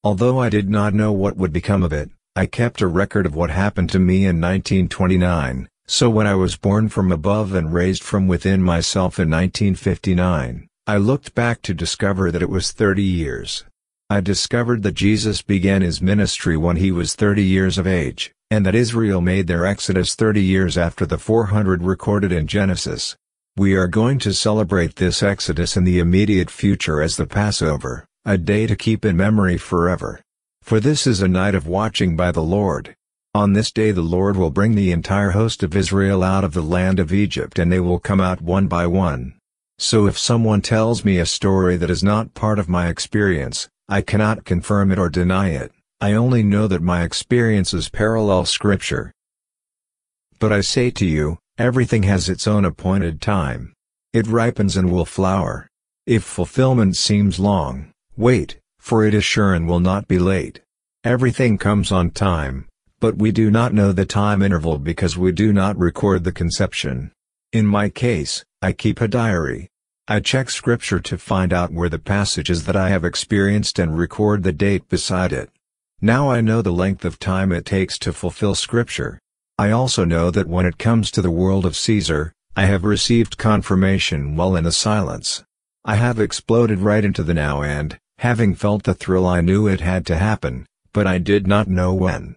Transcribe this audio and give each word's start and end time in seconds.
Although 0.03 0.39
I 0.39 0.49
did 0.49 0.69
not 0.69 0.93
know 0.93 1.11
what 1.11 1.35
would 1.35 1.51
become 1.51 1.83
of 1.83 1.91
it, 1.91 2.11
I 2.35 2.45
kept 2.45 2.81
a 2.81 2.87
record 2.87 3.25
of 3.25 3.35
what 3.35 3.49
happened 3.49 3.89
to 3.89 3.99
me 3.99 4.25
in 4.25 4.39
1929, 4.39 5.67
so 5.87 6.09
when 6.09 6.27
I 6.27 6.35
was 6.35 6.55
born 6.55 6.87
from 6.87 7.11
above 7.11 7.53
and 7.53 7.73
raised 7.73 8.03
from 8.03 8.27
within 8.27 8.61
myself 8.61 9.19
in 9.19 9.29
1959, 9.29 10.67
I 10.87 10.97
looked 10.97 11.35
back 11.35 11.61
to 11.63 11.73
discover 11.73 12.31
that 12.31 12.41
it 12.41 12.49
was 12.49 12.71
30 12.71 13.03
years. 13.03 13.65
I 14.11 14.21
discovered 14.21 14.81
that 14.81 14.95
Jesus 14.95 15.43
began 15.43 15.83
his 15.83 16.01
ministry 16.01 16.57
when 16.57 16.77
he 16.77 16.91
was 16.91 17.13
30 17.13 17.43
years 17.43 17.77
of 17.77 17.85
age, 17.85 18.33
and 18.49 18.65
that 18.65 18.73
Israel 18.73 19.21
made 19.21 19.45
their 19.45 19.67
exodus 19.67 20.15
30 20.15 20.43
years 20.43 20.79
after 20.79 21.05
the 21.05 21.19
400 21.19 21.83
recorded 21.83 22.31
in 22.31 22.47
Genesis. 22.47 23.15
We 23.55 23.75
are 23.75 23.87
going 23.87 24.17
to 24.19 24.33
celebrate 24.33 24.95
this 24.95 25.21
exodus 25.21 25.77
in 25.77 25.83
the 25.83 25.99
immediate 25.99 26.49
future 26.49 27.03
as 27.03 27.17
the 27.17 27.27
Passover, 27.27 28.07
a 28.25 28.35
day 28.35 28.65
to 28.65 28.75
keep 28.75 29.05
in 29.05 29.15
memory 29.15 29.57
forever. 29.57 30.21
For 30.63 30.79
this 30.79 31.05
is 31.05 31.21
a 31.21 31.27
night 31.27 31.53
of 31.53 31.67
watching 31.67 32.15
by 32.15 32.31
the 32.31 32.41
Lord. 32.41 32.95
On 33.35 33.53
this 33.53 33.71
day 33.71 33.91
the 33.91 34.01
Lord 34.01 34.35
will 34.35 34.49
bring 34.49 34.73
the 34.73 34.91
entire 34.91 35.31
host 35.31 35.61
of 35.61 35.75
Israel 35.75 36.23
out 36.23 36.43
of 36.43 36.53
the 36.53 36.63
land 36.63 36.99
of 36.99 37.13
Egypt 37.13 37.59
and 37.59 37.71
they 37.71 37.79
will 37.79 37.99
come 37.99 38.21
out 38.21 38.41
one 38.41 38.67
by 38.67 38.87
one. 38.87 39.35
So 39.77 40.07
if 40.07 40.17
someone 40.17 40.61
tells 40.61 41.05
me 41.05 41.19
a 41.19 41.27
story 41.27 41.77
that 41.77 41.91
is 41.91 42.03
not 42.03 42.33
part 42.33 42.57
of 42.57 42.67
my 42.67 42.87
experience, 42.87 43.69
I 43.91 44.01
cannot 44.01 44.45
confirm 44.45 44.91
it 44.91 44.99
or 44.99 45.09
deny 45.09 45.49
it. 45.49 45.71
I 45.99 46.13
only 46.13 46.43
know 46.43 46.67
that 46.67 46.83
my 46.83 47.01
experiences 47.01 47.89
parallel 47.89 48.45
Scripture. 48.45 49.11
But 50.37 50.53
I 50.53 50.61
say 50.61 50.91
to 50.91 51.07
you, 51.07 51.39
everything 51.57 52.03
has 52.03 52.29
its 52.29 52.47
own 52.47 52.65
appointed 52.65 53.19
time. 53.19 53.73
It 54.13 54.27
ripens 54.27 54.77
and 54.77 54.91
will 54.91 55.05
flower. 55.05 55.67
If 56.05 56.23
fulfillment 56.23 56.97
seems 56.97 57.39
long, 57.39 57.91
wait, 58.15 58.59
for 58.77 59.03
it 59.03 59.15
is 59.15 59.25
sure 59.25 59.55
and 59.55 59.67
will 59.67 59.79
not 59.79 60.07
be 60.07 60.19
late. 60.19 60.61
Everything 61.03 61.57
comes 61.57 61.91
on 61.91 62.11
time, 62.11 62.67
but 62.99 63.17
we 63.17 63.31
do 63.31 63.49
not 63.49 63.73
know 63.73 63.91
the 63.91 64.05
time 64.05 64.43
interval 64.43 64.77
because 64.77 65.17
we 65.17 65.31
do 65.31 65.51
not 65.51 65.79
record 65.79 66.23
the 66.23 66.31
conception. 66.31 67.11
In 67.53 67.65
my 67.65 67.89
case, 67.89 68.45
I 68.61 68.71
keep 68.71 69.01
a 69.01 69.07
diary. 69.07 69.67
I 70.11 70.19
check 70.19 70.49
scripture 70.49 70.99
to 71.01 71.19
find 71.19 71.53
out 71.53 71.71
where 71.71 71.87
the 71.87 71.99
passages 71.99 72.65
that 72.65 72.75
I 72.75 72.89
have 72.89 73.05
experienced 73.05 73.77
and 73.77 73.95
record 73.95 74.41
the 74.41 74.51
date 74.51 74.89
beside 74.89 75.31
it. 75.31 75.51
Now 76.01 76.31
I 76.31 76.41
know 76.41 76.63
the 76.63 76.71
length 76.71 77.05
of 77.05 77.19
time 77.19 77.51
it 77.51 77.63
takes 77.63 77.99
to 77.99 78.11
fulfill 78.11 78.55
Scripture. 78.55 79.19
I 79.59 79.69
also 79.69 80.05
know 80.05 80.31
that 80.31 80.47
when 80.47 80.65
it 80.65 80.79
comes 80.79 81.11
to 81.11 81.21
the 81.21 81.29
world 81.29 81.63
of 81.63 81.75
Caesar, 81.75 82.33
I 82.55 82.65
have 82.65 82.85
received 82.85 83.37
confirmation 83.37 84.35
while 84.35 84.55
in 84.55 84.63
the 84.63 84.71
silence. 84.71 85.43
I 85.85 85.97
have 85.97 86.19
exploded 86.19 86.79
right 86.79 87.05
into 87.05 87.21
the 87.21 87.35
now 87.35 87.61
and, 87.61 87.99
having 88.17 88.55
felt 88.55 88.85
the 88.85 88.95
thrill 88.95 89.27
I 89.27 89.41
knew 89.41 89.67
it 89.67 89.81
had 89.81 90.07
to 90.07 90.17
happen, 90.17 90.65
but 90.91 91.05
I 91.05 91.19
did 91.19 91.45
not 91.45 91.67
know 91.67 91.93
when. 91.93 92.35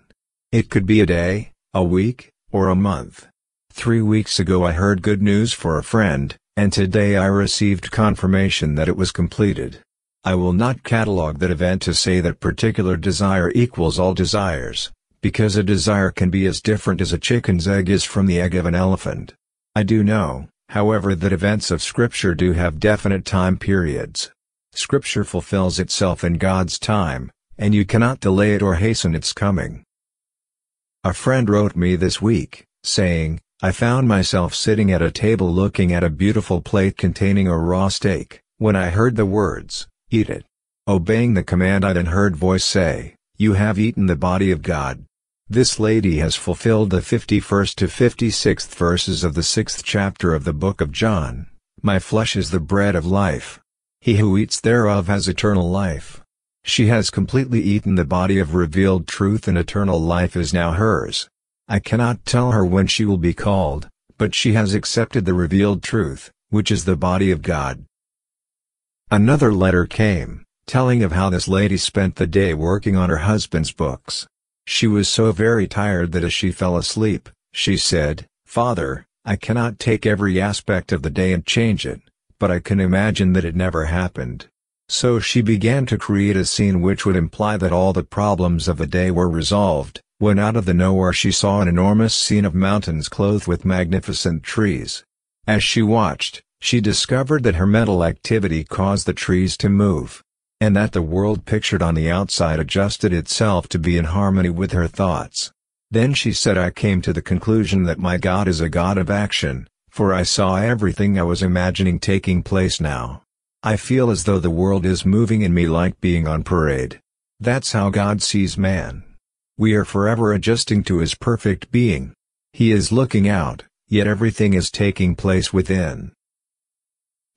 It 0.51 0.69
could 0.69 0.85
be 0.85 1.01
a 1.01 1.07
day, 1.07 1.53
a 1.73 1.83
week, 1.83 2.33
or 2.51 2.69
a 2.69 2.77
month. 2.77 3.29
Three 3.73 4.03
weeks 4.03 4.39
ago 4.39 4.63
I 4.63 4.73
heard 4.73 5.01
good 5.01 5.23
news 5.23 5.55
for 5.55 5.79
a 5.79 5.83
friend, 5.83 6.37
and 6.57 6.73
today 6.73 7.17
I 7.17 7.27
received 7.27 7.91
confirmation 7.91 8.75
that 8.75 8.89
it 8.89 8.97
was 8.97 9.11
completed. 9.11 9.81
I 10.25 10.35
will 10.35 10.53
not 10.53 10.83
catalog 10.83 11.39
that 11.39 11.51
event 11.51 11.83
to 11.83 11.95
say 11.95 12.21
that 12.21 12.41
particular 12.41 12.97
desire 12.97 13.51
equals 13.55 13.99
all 13.99 14.15
desires, 14.15 14.93
because 15.23 15.57
a 15.57 15.63
desire 15.63 16.11
can 16.11 16.31
be 16.31 16.47
as 16.47 16.61
different 16.61 17.01
as 17.01 17.13
a 17.13 17.19
chicken's 17.19 17.67
egg 17.67 17.89
is 17.89 18.05
from 18.05 18.27
the 18.27 18.41
egg 18.41 18.55
of 18.55 18.67
an 18.67 18.75
elephant. 18.75 19.33
I 19.75 19.83
do 19.83 20.05
know, 20.05 20.49
however 20.69 21.15
that 21.15 21.33
events 21.33 21.71
of 21.71 21.83
Scripture 21.83 22.35
do 22.35 22.53
have 22.53 22.79
definite 22.79 23.25
time 23.25 23.57
periods. 23.57 24.31
Scripture 24.75 25.25
fulfills 25.25 25.79
itself 25.79 26.23
in 26.23 26.35
God's 26.35 26.79
time, 26.79 27.31
and 27.59 27.75
you 27.75 27.85
cannot 27.85 28.21
delay 28.21 28.55
it 28.55 28.63
or 28.63 28.75
hasten 28.75 29.15
its 29.15 29.33
coming. 29.33 29.85
A 31.05 31.13
friend 31.13 31.49
wrote 31.49 31.75
me 31.75 31.97
this 31.97 32.23
week, 32.23 32.65
saying, 32.85 33.41
I 33.65 33.71
found 33.71 34.09
myself 34.09 34.57
sitting 34.57 34.91
at 34.91 35.03
a 35.03 35.13
table 35.13 35.49
looking 35.49 35.93
at 35.93 36.03
a 36.03 36.11
beautiful 36.11 36.61
plate 36.61 36.97
containing 36.97 37.47
a 37.47 37.57
raw 37.57 37.87
steak, 37.87 38.43
when 38.59 38.75
I 38.75 38.91
heard 38.91 39.15
the 39.15 39.25
words, 39.25 39.87
Eat 40.11 40.29
it. 40.29 40.45
Obeying 40.89 41.35
the 41.35 41.45
command 41.45 41.85
I 41.85 41.93
then 41.93 42.07
heard 42.07 42.35
voice 42.35 42.65
say, 42.65 43.15
You 43.37 43.53
have 43.53 43.79
eaten 43.79 44.07
the 44.07 44.17
body 44.17 44.51
of 44.51 44.63
God. 44.63 45.05
This 45.49 45.79
lady 45.79 46.19
has 46.19 46.35
fulfilled 46.35 46.91
the 46.91 46.99
51st 47.03 47.77
to 47.77 47.87
56th 47.87 48.75
verses 48.75 49.23
of 49.23 49.35
the 49.35 49.43
6th 49.43 49.83
chapter 49.85 50.35
of 50.35 50.43
the 50.43 50.53
book 50.53 50.81
of 50.81 50.91
John, 50.91 51.47
My 51.83 52.01
flesh 52.01 52.35
is 52.35 52.51
the 52.51 52.59
bread 52.59 52.97
of 52.97 53.07
life. 53.07 53.61
He 54.01 54.17
who 54.17 54.37
eats 54.37 54.59
thereof 54.59 55.07
has 55.07 55.29
eternal 55.29 55.71
life. 55.71 56.21
She 56.65 56.89
has 56.89 57.11
completely 57.11 57.63
eaten 57.63 57.95
the 57.95 58.05
body 58.05 58.41
of 58.41 58.57
revealed 58.57 59.07
truth 59.07 59.47
and 59.47 59.57
eternal 59.57 60.01
life 60.01 60.35
is 60.35 60.53
now 60.53 60.73
hers. 60.73 61.29
I 61.69 61.79
cannot 61.79 62.25
tell 62.25 62.53
her 62.53 62.65
when 62.65 62.87
she 62.87 63.05
will 63.05 63.19
be 63.19 63.35
called, 63.35 63.89
but 64.19 64.35
she 64.35 64.53
has 64.53 64.75
accepted 64.75 65.25
the 65.25 65.35
revealed 65.35 65.83
truth, 65.83 66.31
which 66.51 66.71
is 66.71 66.85
the 66.85 66.97
body 66.97 67.31
of 67.31 67.43
God. 67.43 67.85
Another 69.11 69.53
letter 69.53 69.87
came, 69.87 70.45
telling 70.67 71.03
of 71.03 71.13
how 71.13 71.31
this 71.31 71.49
lady 71.49 71.77
spent 71.77 72.17
the 72.17 72.27
day 72.27 72.55
working 72.55 72.97
on 72.97 73.11
her 73.11 73.19
husband's 73.19 73.73
books. 73.73 74.27
She 74.67 74.87
was 74.87 75.09
so 75.09 75.33
very 75.33 75.67
tired 75.67 76.13
that 76.13 76.25
as 76.25 76.33
she 76.33 76.53
fell 76.53 76.77
asleep, 76.77 77.29
she 77.53 77.77
said, 77.77 78.27
Father, 78.47 79.07
I 79.25 79.37
cannot 79.37 79.79
take 79.79 80.07
every 80.07 80.41
aspect 80.41 80.93
of 80.93 81.03
the 81.03 81.11
day 81.11 81.33
and 81.33 81.45
change 81.45 81.87
it, 81.87 82.01
but 82.39 82.51
I 82.51 82.59
can 82.59 82.81
imagine 82.81 83.33
that 83.35 83.45
it 83.45 83.55
never 83.55 83.87
happened. 83.87 84.49
So 84.93 85.21
she 85.21 85.41
began 85.41 85.87
to 85.87 85.97
create 85.97 86.37
a 86.37 86.45
scene 86.45 86.83
which 86.83 87.07
would 87.07 87.17
imply 87.17 87.57
that 87.57 87.73
all 87.73 87.95
the 87.95 88.03
problems 88.03 88.69
of 88.69 88.77
the 88.77 88.87
day 88.87 89.11
were 89.11 89.27
resolved, 89.27 90.03
when 90.19 90.39
out 90.39 90.55
of 90.55 90.67
the 90.67 90.75
nowhere 90.75 91.15
she 91.15 91.33
saw 91.33 91.63
an 91.63 91.67
enormous 91.67 92.15
scene 92.15 92.45
of 92.45 92.55
mountains 92.55 93.09
clothed 93.09 93.47
with 93.47 93.65
magnificent 93.65 94.43
trees. 94.43 95.03
As 95.47 95.65
she 95.65 95.81
watched, 95.81 96.43
she 96.61 96.83
discovered 96.83 97.43
that 97.45 97.55
her 97.55 97.67
mental 97.67 98.05
activity 98.05 98.65
caused 98.65 99.07
the 99.07 99.15
trees 99.15 99.57
to 99.57 99.71
move, 99.71 100.23
and 100.61 100.77
that 100.77 100.93
the 100.93 101.01
world 101.01 101.47
pictured 101.47 101.81
on 101.81 101.95
the 101.95 102.11
outside 102.11 102.61
adjusted 102.61 103.15
itself 103.15 103.69
to 103.69 103.79
be 103.79 103.97
in 103.97 104.05
harmony 104.05 104.51
with 104.51 104.73
her 104.73 104.89
thoughts. 104.89 105.51
Then 105.91 106.13
she 106.13 106.35
said 106.35 106.59
I 106.59 106.69
came 106.69 107.01
to 107.01 107.15
the 107.15 107.23
conclusion 107.23 107.85
that 107.85 107.99
my 107.99 108.19
God 108.19 108.47
is 108.47 108.61
a 108.61 108.69
God 108.69 108.99
of 108.99 109.09
action, 109.09 109.67
for 109.89 110.13
I 110.13 110.23
saw 110.23 110.57
everything 110.57 111.19
I 111.19 111.23
was 111.23 111.43
imagining 111.43 111.99
taking 111.99 112.43
place 112.43 112.79
now. 112.79 113.23
I 113.65 113.77
feel 113.77 114.11
as 114.11 114.25
though 114.25 114.41
the 114.41 114.51
world 114.51 114.85
is 114.85 115.07
moving 115.07 115.43
in 115.43 115.55
me 115.55 115.69
like 115.69 116.01
being 116.01 116.27
on 116.27 116.43
parade. 116.43 116.99
That's 117.39 117.71
how 117.71 117.91
God 117.91 118.21
sees 118.21 118.59
man. 118.59 119.05
We 119.57 119.75
are 119.75 119.85
forever 119.85 120.33
adjusting 120.33 120.83
to 120.85 120.99
his 120.99 121.15
perfect 121.15 121.71
being. 121.71 122.13
He 122.53 122.73
is 122.73 122.91
looking 122.91 123.29
out, 123.29 123.63
yet 123.87 124.09
everything 124.09 124.55
is 124.55 124.69
taking 124.69 125.15
place 125.15 125.53
within. 125.53 126.11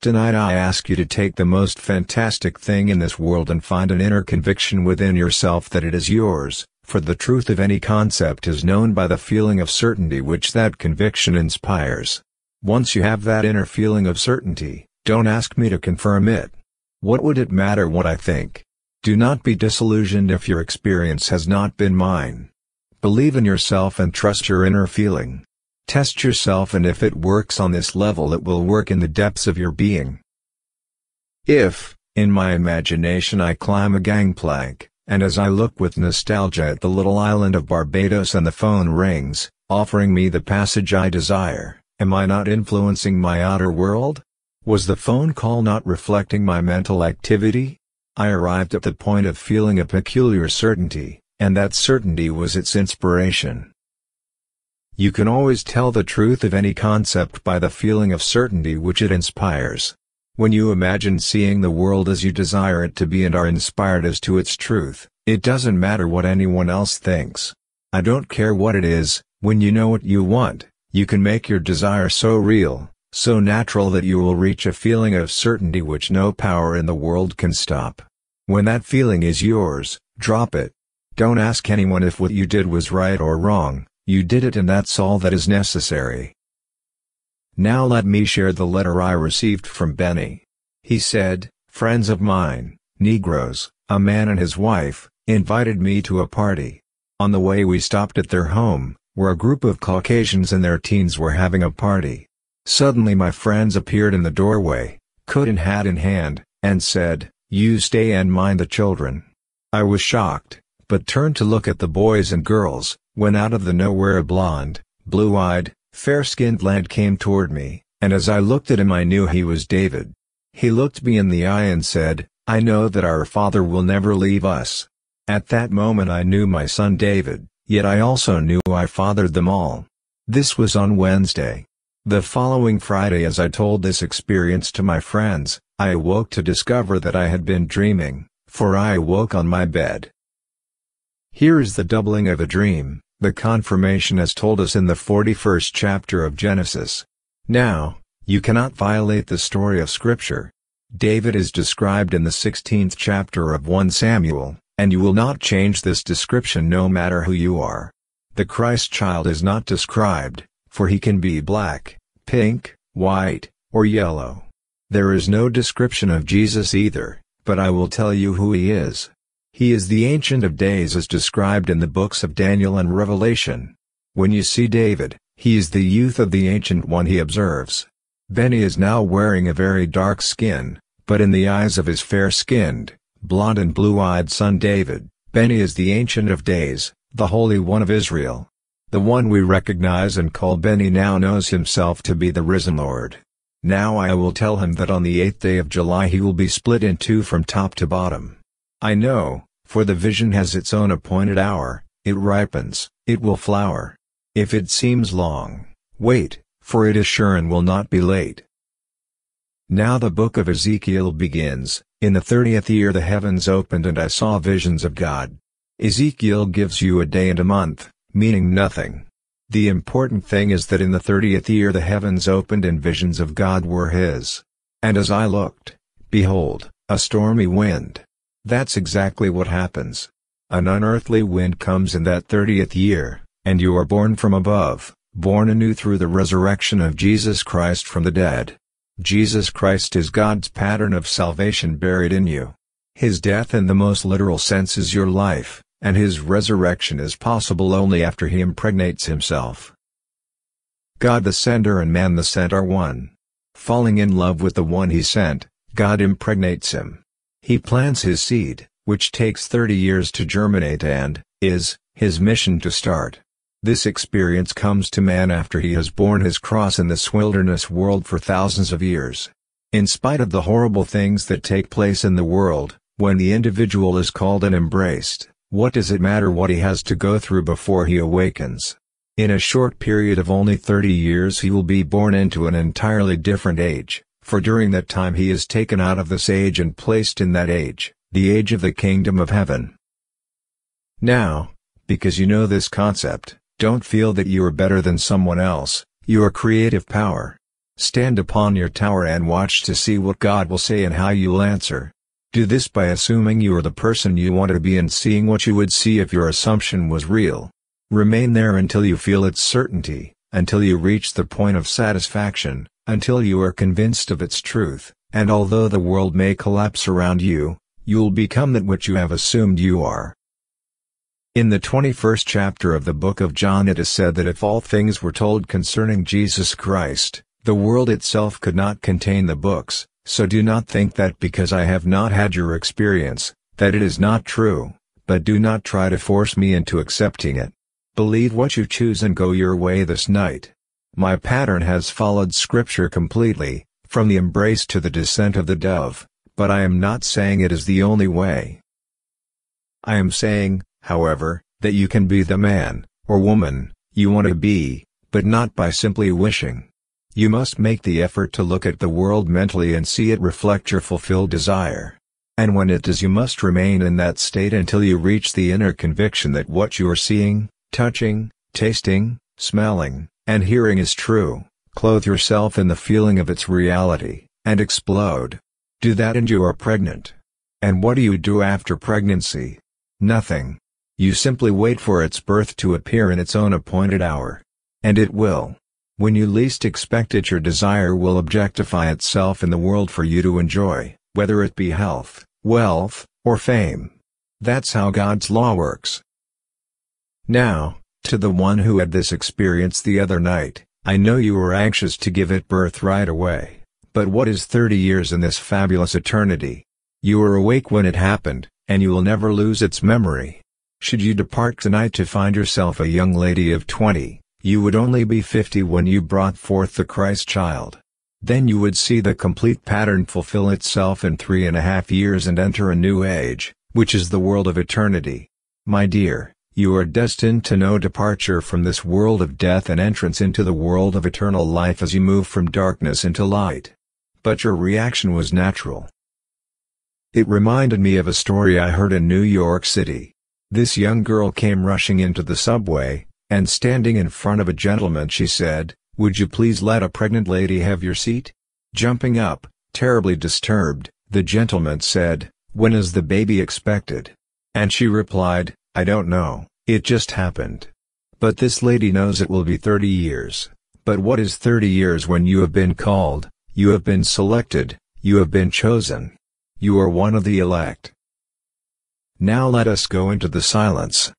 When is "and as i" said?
35.06-35.46, 118.00-118.40, 224.82-225.26